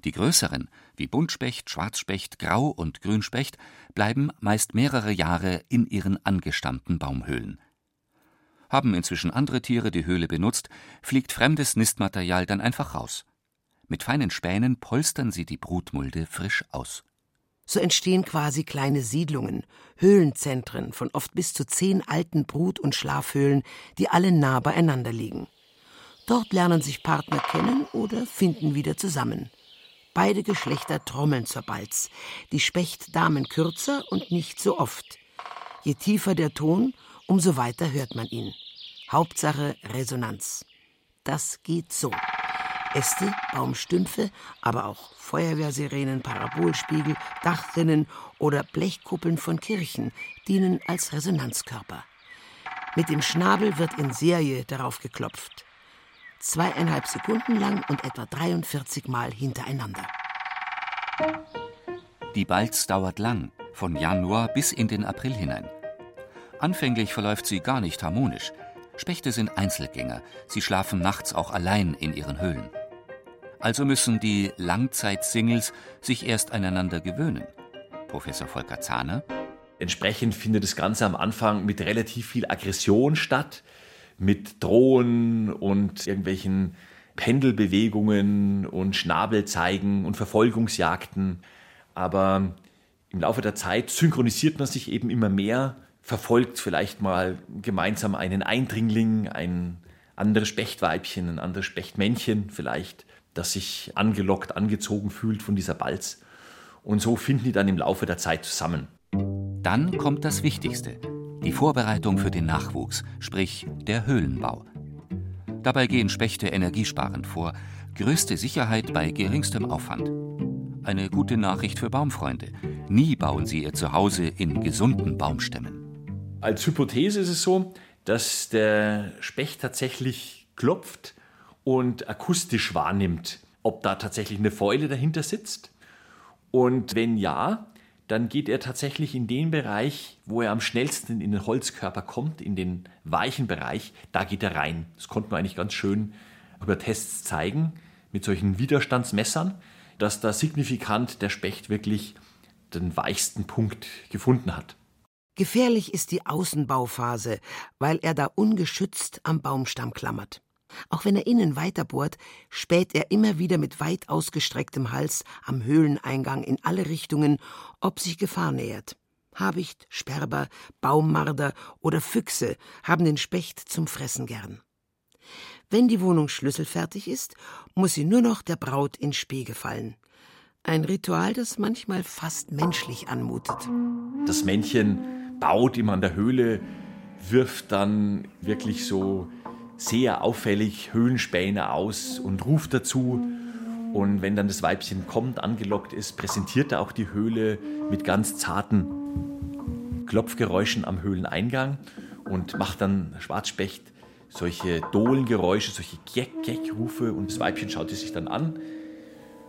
Die 0.04 0.12
größeren, 0.12 0.70
wie 0.94 1.08
Buntspecht, 1.08 1.68
Schwarzspecht, 1.68 2.38
Grau- 2.38 2.68
und 2.68 3.00
Grünspecht, 3.00 3.58
bleiben 3.92 4.30
meist 4.38 4.72
mehrere 4.72 5.10
Jahre 5.10 5.64
in 5.68 5.84
ihren 5.88 6.24
angestammten 6.24 7.00
Baumhöhlen. 7.00 7.60
Haben 8.70 8.94
inzwischen 8.94 9.32
andere 9.32 9.62
Tiere 9.62 9.90
die 9.90 10.06
Höhle 10.06 10.28
benutzt, 10.28 10.68
fliegt 11.02 11.32
fremdes 11.32 11.74
Nistmaterial 11.74 12.46
dann 12.46 12.60
einfach 12.60 12.94
raus. 12.94 13.24
Mit 13.88 14.04
feinen 14.04 14.30
Spänen 14.30 14.78
polstern 14.78 15.32
sie 15.32 15.44
die 15.44 15.58
Brutmulde 15.58 16.26
frisch 16.26 16.64
aus. 16.70 17.02
So 17.66 17.80
entstehen 17.80 18.24
quasi 18.24 18.62
kleine 18.62 19.02
Siedlungen, 19.02 19.66
Höhlenzentren 19.96 20.92
von 20.92 21.10
oft 21.14 21.34
bis 21.34 21.52
zu 21.52 21.66
zehn 21.66 22.06
alten 22.06 22.44
Brut- 22.46 22.78
und 22.78 22.94
Schlafhöhlen, 22.94 23.64
die 23.98 24.08
alle 24.08 24.30
nah 24.30 24.60
beieinander 24.60 25.12
liegen. 25.12 25.48
Dort 26.26 26.52
lernen 26.52 26.82
sich 26.82 27.02
Partner 27.02 27.38
kennen 27.38 27.86
oder 27.92 28.26
finden 28.26 28.74
wieder 28.74 28.96
zusammen. 28.96 29.50
Beide 30.14 30.42
Geschlechter 30.42 31.04
trommeln 31.04 31.46
zur 31.46 31.62
Balz. 31.62 32.10
Die 32.52 32.60
Spechtdamen 32.60 33.48
kürzer 33.48 34.04
und 34.10 34.30
nicht 34.30 34.60
so 34.60 34.78
oft. 34.78 35.18
Je 35.82 35.94
tiefer 35.94 36.34
der 36.34 36.52
Ton, 36.54 36.94
umso 37.26 37.56
weiter 37.56 37.90
hört 37.90 38.14
man 38.14 38.26
ihn. 38.26 38.52
Hauptsache 39.10 39.76
Resonanz. 39.84 40.64
Das 41.24 41.62
geht 41.62 41.92
so. 41.92 42.10
Äste, 42.94 43.32
Baumstümpfe, 43.52 44.30
aber 44.60 44.84
auch 44.84 45.14
Feuerwehrsirenen, 45.16 46.22
Parabolspiegel, 46.22 47.16
Dachrinnen 47.42 48.06
oder 48.38 48.64
Blechkuppeln 48.64 49.38
von 49.38 49.60
Kirchen 49.60 50.12
dienen 50.46 50.80
als 50.86 51.12
Resonanzkörper. 51.12 52.04
Mit 52.96 53.08
dem 53.08 53.22
Schnabel 53.22 53.78
wird 53.78 53.98
in 53.98 54.12
Serie 54.12 54.64
darauf 54.66 55.00
geklopft. 55.00 55.64
Zweieinhalb 56.42 57.06
Sekunden 57.06 57.60
lang 57.60 57.84
und 57.88 58.04
etwa 58.04 58.26
43 58.26 59.06
Mal 59.06 59.30
hintereinander. 59.30 60.04
Die 62.34 62.44
Balz 62.44 62.88
dauert 62.88 63.20
lang, 63.20 63.52
von 63.72 63.94
Januar 63.94 64.48
bis 64.48 64.72
in 64.72 64.88
den 64.88 65.04
April 65.04 65.32
hinein. 65.32 65.70
Anfänglich 66.58 67.14
verläuft 67.14 67.46
sie 67.46 67.60
gar 67.60 67.80
nicht 67.80 68.02
harmonisch. 68.02 68.50
Spechte 68.96 69.30
sind 69.30 69.56
Einzelgänger, 69.56 70.20
sie 70.48 70.62
schlafen 70.62 70.98
nachts 70.98 71.32
auch 71.32 71.52
allein 71.52 71.94
in 71.94 72.12
ihren 72.12 72.40
Höhlen. 72.40 72.68
Also 73.60 73.84
müssen 73.84 74.18
die 74.18 74.50
Langzeitsingles 74.56 75.72
sich 76.00 76.26
erst 76.26 76.50
aneinander 76.50 77.00
gewöhnen. 77.00 77.46
Professor 78.08 78.48
Volker 78.48 78.80
Zahner 78.80 79.22
Entsprechend 79.78 80.34
findet 80.34 80.64
das 80.64 80.74
Ganze 80.74 81.06
am 81.06 81.14
Anfang 81.14 81.64
mit 81.64 81.80
relativ 81.80 82.28
viel 82.28 82.46
Aggression 82.46 83.14
statt, 83.14 83.62
mit 84.22 84.62
Drohen 84.62 85.52
und 85.52 86.06
irgendwelchen 86.06 86.74
Pendelbewegungen 87.16 88.66
und 88.66 88.96
Schnabelzeigen 88.96 90.04
und 90.04 90.16
Verfolgungsjagden. 90.16 91.40
Aber 91.94 92.54
im 93.10 93.20
Laufe 93.20 93.42
der 93.42 93.54
Zeit 93.54 93.90
synchronisiert 93.90 94.58
man 94.58 94.66
sich 94.66 94.90
eben 94.90 95.10
immer 95.10 95.28
mehr, 95.28 95.76
verfolgt 96.00 96.58
vielleicht 96.58 97.02
mal 97.02 97.38
gemeinsam 97.60 98.14
einen 98.14 98.42
Eindringling, 98.42 99.28
ein 99.28 99.78
anderes 100.16 100.48
Spechtweibchen, 100.48 101.28
ein 101.28 101.38
anderes 101.38 101.66
Spechtmännchen 101.66 102.50
vielleicht, 102.50 103.04
das 103.34 103.52
sich 103.52 103.92
angelockt, 103.94 104.56
angezogen 104.56 105.10
fühlt 105.10 105.42
von 105.42 105.56
dieser 105.56 105.74
Balz. 105.74 106.22
Und 106.82 107.00
so 107.00 107.16
finden 107.16 107.44
die 107.44 107.52
dann 107.52 107.68
im 107.68 107.78
Laufe 107.78 108.06
der 108.06 108.18
Zeit 108.18 108.44
zusammen. 108.44 108.88
Dann 109.62 109.96
kommt 109.98 110.24
das 110.24 110.42
Wichtigste, 110.42 110.98
die 111.44 111.52
Vorbereitung 111.52 112.18
für 112.18 112.30
den 112.30 112.46
Nachwuchs, 112.46 113.02
sprich 113.18 113.66
der 113.82 114.06
Höhlenbau. 114.06 114.64
Dabei 115.62 115.86
gehen 115.86 116.08
Spechte 116.08 116.48
energiesparend 116.48 117.26
vor, 117.26 117.52
größte 117.96 118.36
Sicherheit 118.36 118.92
bei 118.92 119.10
geringstem 119.10 119.70
Aufwand. 119.70 120.10
Eine 120.84 121.10
gute 121.10 121.36
Nachricht 121.36 121.78
für 121.78 121.90
Baumfreunde. 121.90 122.52
Nie 122.88 123.16
bauen 123.16 123.46
sie 123.46 123.64
ihr 123.64 123.72
Zuhause 123.72 124.26
in 124.26 124.60
gesunden 124.60 125.18
Baumstämmen. 125.18 126.38
Als 126.40 126.66
Hypothese 126.66 127.20
ist 127.20 127.28
es 127.28 127.42
so, 127.42 127.74
dass 128.04 128.48
der 128.48 129.12
Specht 129.20 129.60
tatsächlich 129.60 130.48
klopft 130.56 131.14
und 131.64 132.08
akustisch 132.08 132.74
wahrnimmt, 132.74 133.40
ob 133.62 133.82
da 133.82 133.96
tatsächlich 133.96 134.38
eine 134.38 134.50
Fäule 134.50 134.88
dahinter 134.88 135.22
sitzt. 135.22 135.72
Und 136.50 136.94
wenn 136.94 137.16
ja, 137.16 137.71
dann 138.08 138.28
geht 138.28 138.48
er 138.48 138.60
tatsächlich 138.60 139.14
in 139.14 139.26
den 139.26 139.50
Bereich, 139.50 140.18
wo 140.26 140.42
er 140.42 140.50
am 140.50 140.60
schnellsten 140.60 141.20
in 141.20 141.32
den 141.32 141.46
Holzkörper 141.46 142.02
kommt, 142.02 142.40
in 142.40 142.56
den 142.56 142.84
weichen 143.04 143.46
Bereich, 143.46 143.92
da 144.12 144.24
geht 144.24 144.42
er 144.42 144.54
rein. 144.54 144.86
Das 144.96 145.08
konnte 145.08 145.30
man 145.30 145.38
eigentlich 145.38 145.56
ganz 145.56 145.72
schön 145.72 146.14
über 146.60 146.78
Tests 146.78 147.24
zeigen, 147.24 147.72
mit 148.12 148.24
solchen 148.24 148.58
Widerstandsmessern, 148.58 149.58
dass 149.98 150.20
da 150.20 150.32
signifikant 150.32 151.22
der 151.22 151.30
Specht 151.30 151.70
wirklich 151.70 152.14
den 152.74 152.96
weichsten 152.96 153.44
Punkt 153.44 153.86
gefunden 154.10 154.56
hat. 154.56 154.76
Gefährlich 155.34 155.94
ist 155.94 156.10
die 156.10 156.26
Außenbauphase, 156.26 157.40
weil 157.78 157.98
er 158.02 158.12
da 158.14 158.26
ungeschützt 158.26 159.20
am 159.24 159.40
Baumstamm 159.40 159.92
klammert. 159.94 160.41
Auch 160.88 161.04
wenn 161.04 161.16
er 161.16 161.26
innen 161.26 161.56
weiterbohrt, 161.56 162.18
späht 162.50 162.94
er 162.94 163.10
immer 163.10 163.38
wieder 163.38 163.58
mit 163.58 163.80
weit 163.80 164.08
ausgestrecktem 164.08 164.92
Hals 164.92 165.24
am 165.44 165.64
Höhleneingang 165.64 166.42
in 166.42 166.58
alle 166.62 166.86
Richtungen, 166.86 167.38
ob 167.80 168.00
sich 168.00 168.18
Gefahr 168.18 168.52
nähert. 168.52 168.96
Habicht, 169.34 169.86
Sperber, 169.88 170.48
Baummarder 170.80 171.54
oder 171.80 172.00
Füchse 172.00 172.56
haben 172.82 173.04
den 173.04 173.16
Specht 173.16 173.60
zum 173.60 173.86
Fressen 173.86 174.26
gern. 174.26 174.60
Wenn 175.70 175.88
die 175.88 176.00
Wohnung 176.02 176.28
schlüsselfertig 176.28 177.08
ist, 177.08 177.34
muss 177.74 177.94
sie 177.94 178.04
nur 178.04 178.20
noch 178.20 178.42
der 178.42 178.56
Braut 178.56 178.96
in 178.98 179.14
Spee 179.14 179.44
gefallen. 179.44 179.96
Ein 180.64 180.84
Ritual, 180.84 181.32
das 181.32 181.58
manchmal 181.58 182.04
fast 182.04 182.52
menschlich 182.52 183.08
anmutet. 183.08 183.56
Das 184.26 184.44
Männchen 184.44 184.98
baut 185.40 185.76
immer 185.78 185.94
an 185.94 186.02
der 186.02 186.14
Höhle, 186.14 186.60
wirft 187.30 187.72
dann 187.72 188.28
wirklich 188.40 188.86
so 188.86 189.28
sehr 189.86 190.22
auffällig 190.22 190.92
Höhlenspäne 190.92 191.70
aus 191.70 192.18
und 192.18 192.44
ruft 192.44 192.74
dazu. 192.74 193.24
Und 193.92 194.22
wenn 194.22 194.36
dann 194.36 194.48
das 194.48 194.62
Weibchen 194.62 195.06
kommt, 195.06 195.42
angelockt 195.42 195.92
ist, 195.92 196.16
präsentiert 196.16 196.72
er 196.72 196.80
auch 196.80 196.92
die 196.92 197.10
Höhle 197.12 197.58
mit 197.90 198.04
ganz 198.04 198.36
zarten 198.36 198.86
Klopfgeräuschen 200.06 200.84
am 200.84 201.02
Höhleneingang 201.02 201.78
und 202.24 202.58
macht 202.58 202.80
dann 202.80 203.14
Schwarzspecht 203.18 203.82
solche 204.28 204.80
Dohlengeräusche, 204.92 205.72
solche 205.72 205.98
Geck-Geck-Rufe 206.12 207.12
und 207.12 207.30
das 207.30 207.38
Weibchen 207.38 207.68
schaut 207.68 207.92
es 207.92 208.00
sich 208.00 208.12
dann 208.12 208.28
an, 208.28 208.58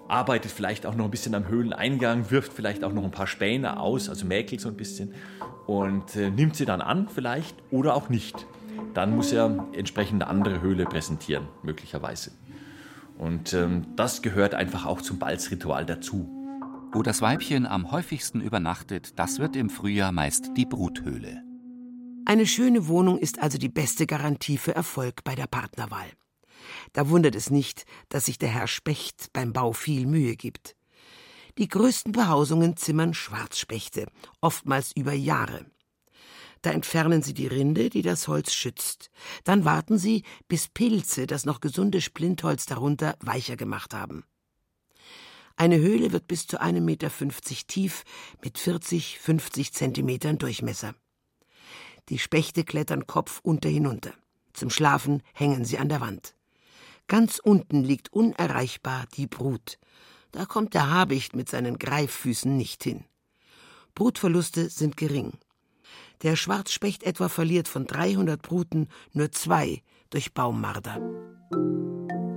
arbeitet 0.07 0.51
vielleicht 0.51 0.85
auch 0.85 0.95
noch 0.95 1.05
ein 1.05 1.11
bisschen 1.11 1.35
am 1.35 1.47
Höhleneingang, 1.47 2.29
wirft 2.29 2.51
vielleicht 2.53 2.83
auch 2.83 2.91
noch 2.91 3.03
ein 3.03 3.11
paar 3.11 3.27
Späne 3.27 3.79
aus, 3.79 4.09
also 4.09 4.25
mäkelt 4.25 4.59
so 4.61 4.69
ein 4.69 4.75
bisschen 4.75 5.13
und 5.65 6.15
äh, 6.15 6.29
nimmt 6.29 6.55
sie 6.55 6.65
dann 6.65 6.81
an 6.81 7.07
vielleicht 7.07 7.55
oder 7.71 7.95
auch 7.95 8.09
nicht 8.09 8.45
dann 8.93 9.15
muss 9.15 9.31
er 9.31 9.67
entsprechend 9.73 10.21
eine 10.21 10.29
andere 10.29 10.61
Höhle 10.61 10.85
präsentieren, 10.85 11.47
möglicherweise. 11.63 12.31
Und 13.17 13.53
ähm, 13.53 13.87
das 13.95 14.21
gehört 14.21 14.53
einfach 14.53 14.85
auch 14.85 15.01
zum 15.01 15.19
Balzritual 15.19 15.85
dazu. 15.85 16.29
Wo 16.91 17.01
das 17.01 17.21
Weibchen 17.21 17.65
am 17.65 17.91
häufigsten 17.91 18.41
übernachtet, 18.41 19.17
das 19.17 19.39
wird 19.39 19.55
im 19.55 19.69
Frühjahr 19.69 20.11
meist 20.11 20.51
die 20.57 20.65
Bruthöhle. 20.65 21.41
Eine 22.25 22.45
schöne 22.45 22.87
Wohnung 22.87 23.17
ist 23.17 23.41
also 23.41 23.57
die 23.57 23.69
beste 23.69 24.05
Garantie 24.05 24.57
für 24.57 24.75
Erfolg 24.75 25.23
bei 25.23 25.35
der 25.35 25.47
Partnerwahl. 25.47 26.07
Da 26.93 27.09
wundert 27.09 27.35
es 27.35 27.49
nicht, 27.49 27.85
dass 28.09 28.25
sich 28.25 28.37
der 28.37 28.49
Herr 28.49 28.67
Specht 28.67 29.27
beim 29.33 29.53
Bau 29.53 29.73
viel 29.73 30.05
Mühe 30.05 30.35
gibt. 30.35 30.75
Die 31.57 31.67
größten 31.67 32.13
Behausungen 32.13 32.77
zimmern 32.77 33.13
Schwarzspechte, 33.13 34.07
oftmals 34.41 34.91
über 34.95 35.13
Jahre. 35.13 35.65
Da 36.63 36.71
entfernen 36.71 37.21
sie 37.21 37.33
die 37.33 37.47
Rinde, 37.47 37.89
die 37.89 38.01
das 38.01 38.29
Holz 38.29 38.53
schützt. 38.53 39.11
Dann 39.43 39.65
warten 39.65 39.97
sie, 39.97 40.23
bis 40.47 40.69
Pilze 40.69 41.27
das 41.27 41.45
noch 41.45 41.59
gesunde 41.59 41.99
Splintholz 41.99 42.65
darunter 42.65 43.17
weicher 43.19 43.57
gemacht 43.57 43.93
haben. 43.93 44.23
Eine 45.57 45.77
Höhle 45.77 46.13
wird 46.13 46.25
bis 46.27 46.47
zu 46.47 46.61
1,50 46.61 46.81
Meter 46.81 47.11
tief 47.67 48.05
mit 48.41 48.57
40, 48.57 49.19
50 49.19 49.73
Zentimetern 49.73 50.37
Durchmesser. 50.37 50.95
Die 52.07 52.17
Spechte 52.17 52.63
klettern 52.63 53.07
Kopf 53.07 53.41
unter 53.43 53.67
hinunter. 53.67 54.13
Zum 54.53 54.69
Schlafen 54.69 55.21
hängen 55.33 55.65
sie 55.65 55.77
an 55.77 55.89
der 55.89 55.99
Wand. 55.99 56.33
Ganz 57.07 57.39
unten 57.39 57.83
liegt 57.83 58.13
unerreichbar 58.13 59.05
die 59.17 59.27
Brut. 59.27 59.79
Da 60.31 60.45
kommt 60.45 60.73
der 60.73 60.89
Habicht 60.89 61.35
mit 61.35 61.49
seinen 61.49 61.77
Greiffüßen 61.77 62.55
nicht 62.55 62.83
hin. 62.85 63.03
Brutverluste 63.95 64.69
sind 64.69 64.95
gering. 64.95 65.33
Der 66.23 66.37
Schwarzspecht 66.37 67.03
etwa 67.03 67.27
verliert 67.27 67.67
von 67.67 67.85
300 67.85 68.41
Bruten 68.41 68.87
nur 69.11 69.31
zwei 69.33 69.81
durch 70.09 70.33
Baummarder. 70.33 71.01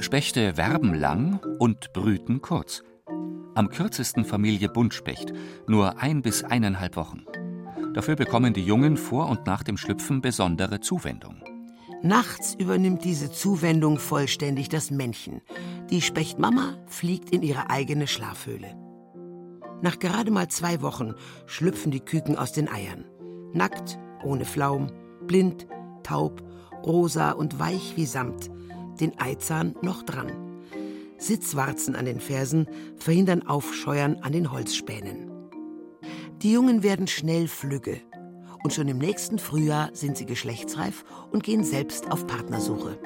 Spechte 0.01 0.57
werben 0.57 0.93
lang 0.93 1.41
und 1.61 1.93
brüten 1.93 2.43
kurz. 2.43 2.83
Am 3.55 3.71
kürzesten 3.71 4.25
Familie 4.25 4.69
Buntspecht, 4.69 5.33
nur 5.69 5.99
ein 6.03 6.21
bis 6.21 6.43
eineinhalb 6.43 6.97
Wochen. 6.97 7.25
Dafür 7.95 8.17
bekommen 8.17 8.53
die 8.53 8.65
Jungen 8.65 8.97
vor 8.97 9.29
und 9.29 9.47
nach 9.47 9.63
dem 9.63 9.77
Schlüpfen 9.77 10.21
besondere 10.21 10.81
Zuwendung. 10.81 11.43
Nachts 12.03 12.55
übernimmt 12.59 13.05
diese 13.05 13.31
Zuwendung 13.31 13.99
vollständig 13.99 14.69
das 14.69 14.91
Männchen. 14.91 15.41
Die 15.91 16.03
Spechtmama 16.03 16.77
fliegt 16.87 17.31
in 17.31 17.43
ihre 17.43 17.71
eigene 17.71 18.07
Schlafhöhle. 18.07 18.77
Nach 19.81 19.99
gerade 19.99 20.31
mal 20.31 20.49
zwei 20.49 20.83
Wochen 20.83 21.15
schlüpfen 21.47 21.91
die 21.91 22.01
Küken 22.01 22.37
aus 22.37 22.53
den 22.53 22.69
Eiern. 22.69 23.05
Nackt, 23.53 23.99
ohne 24.25 24.45
Flaum, 24.45 24.89
blind, 25.27 25.67
taub, 26.03 26.43
rosa 26.85 27.33
und 27.33 27.59
weich 27.59 27.97
wie 27.97 28.07
Samt, 28.07 28.51
den 29.01 29.19
Eizahn 29.19 29.75
noch 29.83 30.03
dran. 30.03 30.33
Sitzwarzen 31.19 31.97
an 31.97 32.05
den 32.05 32.21
Fersen 32.21 32.67
verhindern 32.97 33.47
Aufscheuern 33.47 34.17
an 34.23 34.33
den 34.33 34.53
Holzspänen. 34.53 35.31
Die 36.43 36.53
Jungen 36.53 36.83
werden 36.83 37.07
schnell 37.07 37.49
flügge 37.49 38.01
und 38.63 38.73
schon 38.73 38.89
im 38.89 38.99
nächsten 38.99 39.39
Frühjahr 39.39 39.91
sind 39.95 40.17
sie 40.17 40.27
geschlechtsreif 40.27 41.05
und 41.31 41.45
gehen 41.45 41.65
selbst 41.65 42.11
auf 42.11 42.27
Partnersuche. 42.27 42.99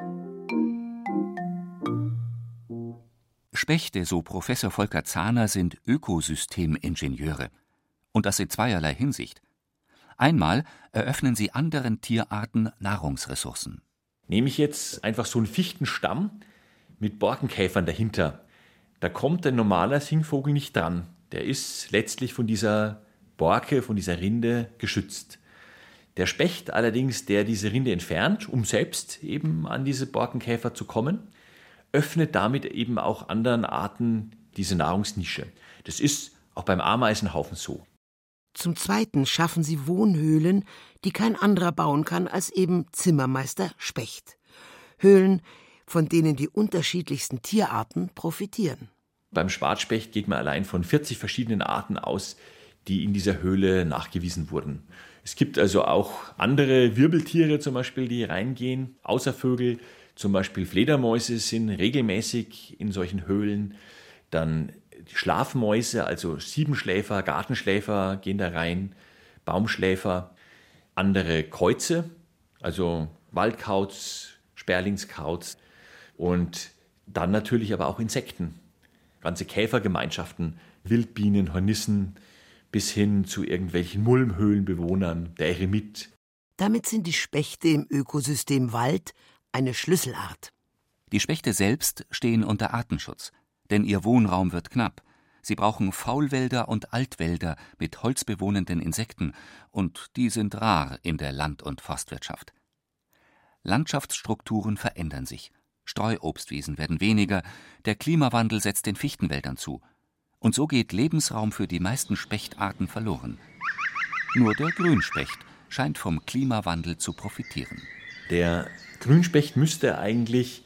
Spechte, 3.53 4.05
so 4.07 4.23
Professor 4.23 4.71
Volker 4.71 5.05
Zahner, 5.05 5.47
sind 5.47 5.77
Ökosystemingenieure. 5.87 7.51
Und 8.13 8.27
das 8.27 8.41
in 8.41 8.49
zweierlei 8.49 8.95
Hinsicht. 8.95 9.43
Einmal 10.21 10.65
eröffnen 10.93 11.35
sie 11.35 11.53
anderen 11.53 12.03
Tierarten 12.03 12.69
Nahrungsressourcen. 12.79 13.81
Nehme 14.29 14.49
ich 14.49 14.59
jetzt 14.59 15.03
einfach 15.03 15.25
so 15.25 15.39
einen 15.39 15.47
Fichtenstamm 15.47 16.43
mit 16.99 17.19
Borkenkäfern 17.19 17.87
dahinter. 17.87 18.45
Da 19.01 19.09
kommt 19.09 19.47
ein 19.47 19.57
normaler 19.57 19.99
Singvogel 19.99 20.53
nicht 20.53 20.77
dran. 20.77 21.07
Der 21.33 21.47
ist 21.47 21.91
letztlich 21.91 22.35
von 22.35 22.47
dieser 22.47 23.01
Borke, 23.39 23.81
von 23.81 23.97
dieser 23.97 24.21
Rinde 24.21 24.69
geschützt. 24.77 25.39
Der 26.19 26.27
Specht 26.27 26.71
allerdings, 26.71 27.25
der 27.25 27.45
diese 27.45 27.73
Rinde 27.73 27.91
entfernt, 27.91 28.47
um 28.47 28.67
selbst 28.67 29.25
eben 29.25 29.67
an 29.67 29.87
diese 29.87 30.07
Borkenkäfer 30.07 30.75
zu 30.75 30.85
kommen, 30.85 31.29
öffnet 31.93 32.35
damit 32.35 32.67
eben 32.67 32.99
auch 32.99 33.31
anderen 33.31 33.65
Arten 33.65 34.33
diese 34.59 34.77
Nahrungsnische. 34.77 35.47
Das 35.85 35.99
ist 35.99 36.37
auch 36.55 36.65
beim 36.65 36.83
Ameisenhaufen 36.83 37.57
so. 37.57 37.87
Zum 38.55 38.77
Zweiten 38.77 39.27
schaffen 39.27 39.63
sie 39.63 39.87
Wohnhöhlen, 39.87 40.65
die 41.05 41.13
kein 41.13 41.37
anderer 41.37 41.73
bauen 41.73 42.05
kann 42.05 42.27
als 42.29 42.51
eben 42.51 42.87
Zimmermeister 42.93 43.73
Specht. 43.79 44.37
Höhlen, 44.99 45.43
von 45.87 46.09
denen 46.09 46.37
die 46.37 46.49
unterschiedlichsten 46.49 47.43
Tierarten 47.43 48.11
profitieren. 48.15 48.89
Beim 49.33 49.49
Schwarzspecht 49.49 50.13
geht 50.13 50.29
man 50.29 50.39
allein 50.39 50.65
von 50.65 50.85
40 50.85 51.19
verschiedenen 51.19 51.63
Arten 51.63 51.99
aus, 51.99 52.37
die 52.89 53.05
in 53.05 53.13
dieser 53.13 53.41
Höhle 53.43 53.85
nachgewiesen 53.85 54.51
wurden. 54.51 54.83
Es 55.23 55.37
gibt 55.37 55.59
also 55.59 55.85
auch 55.85 56.13
andere 56.39 56.97
Wirbeltiere 56.97 57.59
zum 57.59 57.75
Beispiel, 57.75 58.09
die 58.09 58.25
reingehen, 58.25 58.97
außer 59.03 59.33
Vögel. 59.33 59.79
Zum 60.15 60.33
Beispiel 60.33 60.67
Fledermäuse 60.67 61.39
sind 61.39 61.69
regelmäßig 61.69 62.81
in 62.81 62.91
solchen 62.91 63.27
Höhlen. 63.27 63.75
Dann 64.31 64.73
Schlafmäuse, 65.15 66.05
also 66.07 66.39
Siebenschläfer, 66.39 67.23
Gartenschläfer 67.23 68.19
gehen 68.23 68.39
da 68.39 68.49
rein, 68.49 68.95
Baumschläfer, 69.45 70.35
andere 70.95 71.45
Käuze, 71.45 72.11
also 72.61 73.09
Waldkauz, 73.33 74.31
Sperlingskauz 74.55 75.57
und 76.17 76.71
dann 77.07 77.31
natürlich 77.31 77.73
aber 77.73 77.87
auch 77.87 77.99
Insekten, 77.99 78.59
ganze 79.21 79.45
Käfergemeinschaften, 79.45 80.59
Wildbienen, 80.85 81.53
Hornissen, 81.53 82.17
bis 82.71 82.91
hin 82.91 83.25
zu 83.25 83.45
irgendwelchen 83.45 84.03
Mulmhöhlenbewohnern, 84.03 85.35
der 85.39 85.49
Eremit. 85.49 86.11
Damit 86.57 86.87
sind 86.87 87.07
die 87.07 87.13
Spechte 87.13 87.69
im 87.69 87.87
Ökosystem 87.91 88.73
Wald 88.73 89.13
eine 89.53 89.75
Schlüsselart. 89.75 90.53
Die 91.13 91.21
Spechte 91.21 91.53
selbst 91.53 92.07
stehen 92.11 92.45
unter 92.45 92.73
Artenschutz 92.73 93.33
denn 93.71 93.85
ihr 93.85 94.05
Wohnraum 94.05 94.53
wird 94.53 94.71
knapp. 94.71 95.03
Sie 95.43 95.55
brauchen 95.55 95.93
Faulwälder 95.93 96.69
und 96.69 96.93
Altwälder 96.93 97.57
mit 97.79 98.03
holzbewohnenden 98.03 98.81
Insekten, 98.81 99.33
und 99.71 100.11
die 100.17 100.29
sind 100.29 100.61
rar 100.61 100.99
in 101.03 101.17
der 101.17 101.33
Land- 101.33 101.63
und 101.63 101.81
Forstwirtschaft. 101.81 102.53
Landschaftsstrukturen 103.63 104.77
verändern 104.77 105.27
sich. 105.27 105.53
Streuobstwiesen 105.85 106.79
werden 106.79 107.01
weniger, 107.01 107.43
der 107.85 107.95
Klimawandel 107.95 108.61
setzt 108.61 108.87
den 108.87 108.97
Fichtenwäldern 108.97 109.57
zu. 109.57 109.81
Und 110.39 110.55
so 110.55 110.67
geht 110.67 110.93
Lebensraum 110.93 111.53
für 111.53 111.67
die 111.67 111.81
meisten 111.81 112.17
Spechtarten 112.17 112.89
verloren. 112.89 113.39
Nur 114.35 114.55
der 114.55 114.71
Grünspecht 114.71 115.39
scheint 115.69 115.99
vom 115.99 116.25
Klimawandel 116.25 116.97
zu 116.97 117.13
profitieren. 117.13 117.83
Der 118.31 118.69
Grünspecht 119.01 119.57
müsste 119.57 119.99
eigentlich 119.99 120.65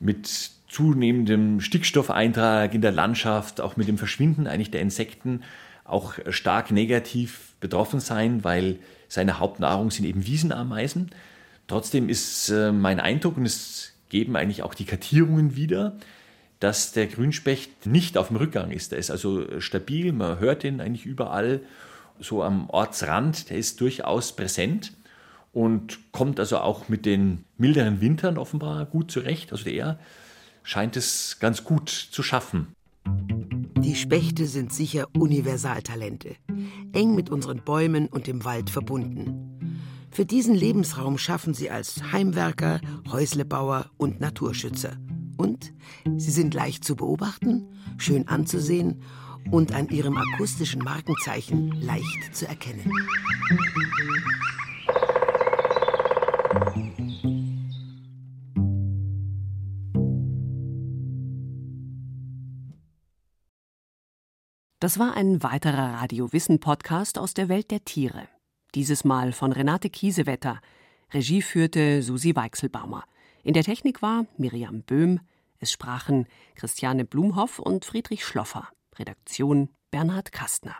mit 0.00 0.57
zunehmendem 0.68 1.60
Stickstoffeintrag 1.60 2.74
in 2.74 2.82
der 2.82 2.92
Landschaft, 2.92 3.60
auch 3.60 3.76
mit 3.76 3.88
dem 3.88 3.98
Verschwinden 3.98 4.46
eigentlich 4.46 4.70
der 4.70 4.82
Insekten 4.82 5.42
auch 5.84 6.14
stark 6.28 6.70
negativ 6.70 7.54
betroffen 7.60 8.00
sein, 8.00 8.44
weil 8.44 8.78
seine 9.08 9.38
Hauptnahrung 9.38 9.90
sind 9.90 10.04
eben 10.04 10.26
Wiesenameisen. 10.26 11.10
Trotzdem 11.66 12.08
ist 12.08 12.50
äh, 12.50 12.72
mein 12.72 13.00
Eindruck, 13.00 13.38
und 13.38 13.46
es 13.46 13.94
geben 14.10 14.36
eigentlich 14.36 14.62
auch 14.62 14.74
die 14.74 14.84
Kartierungen 14.84 15.56
wieder, 15.56 15.96
dass 16.60 16.92
der 16.92 17.06
Grünspecht 17.06 17.86
nicht 17.86 18.18
auf 18.18 18.28
dem 18.28 18.36
Rückgang 18.36 18.70
ist. 18.70 18.92
Der 18.92 18.98
ist 18.98 19.10
also 19.10 19.60
stabil, 19.60 20.12
man 20.12 20.40
hört 20.40 20.64
ihn 20.64 20.80
eigentlich 20.80 21.06
überall, 21.06 21.60
so 22.20 22.42
am 22.42 22.68
Ortsrand, 22.68 23.48
der 23.48 23.58
ist 23.58 23.80
durchaus 23.80 24.34
präsent 24.34 24.92
und 25.52 25.98
kommt 26.12 26.40
also 26.40 26.58
auch 26.58 26.88
mit 26.88 27.06
den 27.06 27.44
milderen 27.56 28.00
Wintern 28.00 28.38
offenbar 28.38 28.86
gut 28.86 29.10
zurecht. 29.10 29.52
Also 29.52 29.64
der 29.64 29.98
scheint 30.68 30.98
es 30.98 31.38
ganz 31.40 31.64
gut 31.64 31.88
zu 31.88 32.22
schaffen. 32.22 32.74
Die 33.78 33.94
Spechte 33.94 34.46
sind 34.46 34.70
sicher 34.70 35.06
Universaltalente, 35.16 36.36
eng 36.92 37.14
mit 37.14 37.30
unseren 37.30 37.64
Bäumen 37.64 38.06
und 38.06 38.26
dem 38.26 38.44
Wald 38.44 38.68
verbunden. 38.68 39.80
Für 40.10 40.26
diesen 40.26 40.54
Lebensraum 40.54 41.16
schaffen 41.16 41.54
sie 41.54 41.70
als 41.70 42.12
Heimwerker, 42.12 42.82
Häuslebauer 43.10 43.90
und 43.96 44.20
Naturschützer. 44.20 44.98
Und 45.38 45.72
sie 46.18 46.30
sind 46.30 46.52
leicht 46.52 46.84
zu 46.84 46.96
beobachten, 46.96 47.66
schön 47.96 48.28
anzusehen 48.28 49.02
und 49.50 49.72
an 49.72 49.88
ihrem 49.88 50.18
akustischen 50.18 50.82
Markenzeichen 50.84 51.80
leicht 51.80 52.36
zu 52.36 52.46
erkennen. 52.46 52.92
Das 64.80 65.00
war 65.00 65.16
ein 65.16 65.42
weiterer 65.42 65.94
Radio-Wissen-Podcast 65.94 67.18
aus 67.18 67.34
der 67.34 67.48
Welt 67.48 67.72
der 67.72 67.84
Tiere. 67.84 68.28
Dieses 68.76 69.02
Mal 69.02 69.32
von 69.32 69.50
Renate 69.50 69.90
Kiesewetter. 69.90 70.60
Regie 71.12 71.42
führte 71.42 72.00
Susi 72.00 72.36
Weichselbaumer. 72.36 73.02
In 73.42 73.54
der 73.54 73.64
Technik 73.64 74.02
war 74.02 74.26
Miriam 74.36 74.82
Böhm. 74.82 75.18
Es 75.58 75.72
sprachen 75.72 76.28
Christiane 76.54 77.04
Blumhoff 77.04 77.58
und 77.58 77.86
Friedrich 77.86 78.24
Schloffer. 78.24 78.68
Redaktion 78.96 79.70
Bernhard 79.90 80.30
Kastner. 80.30 80.76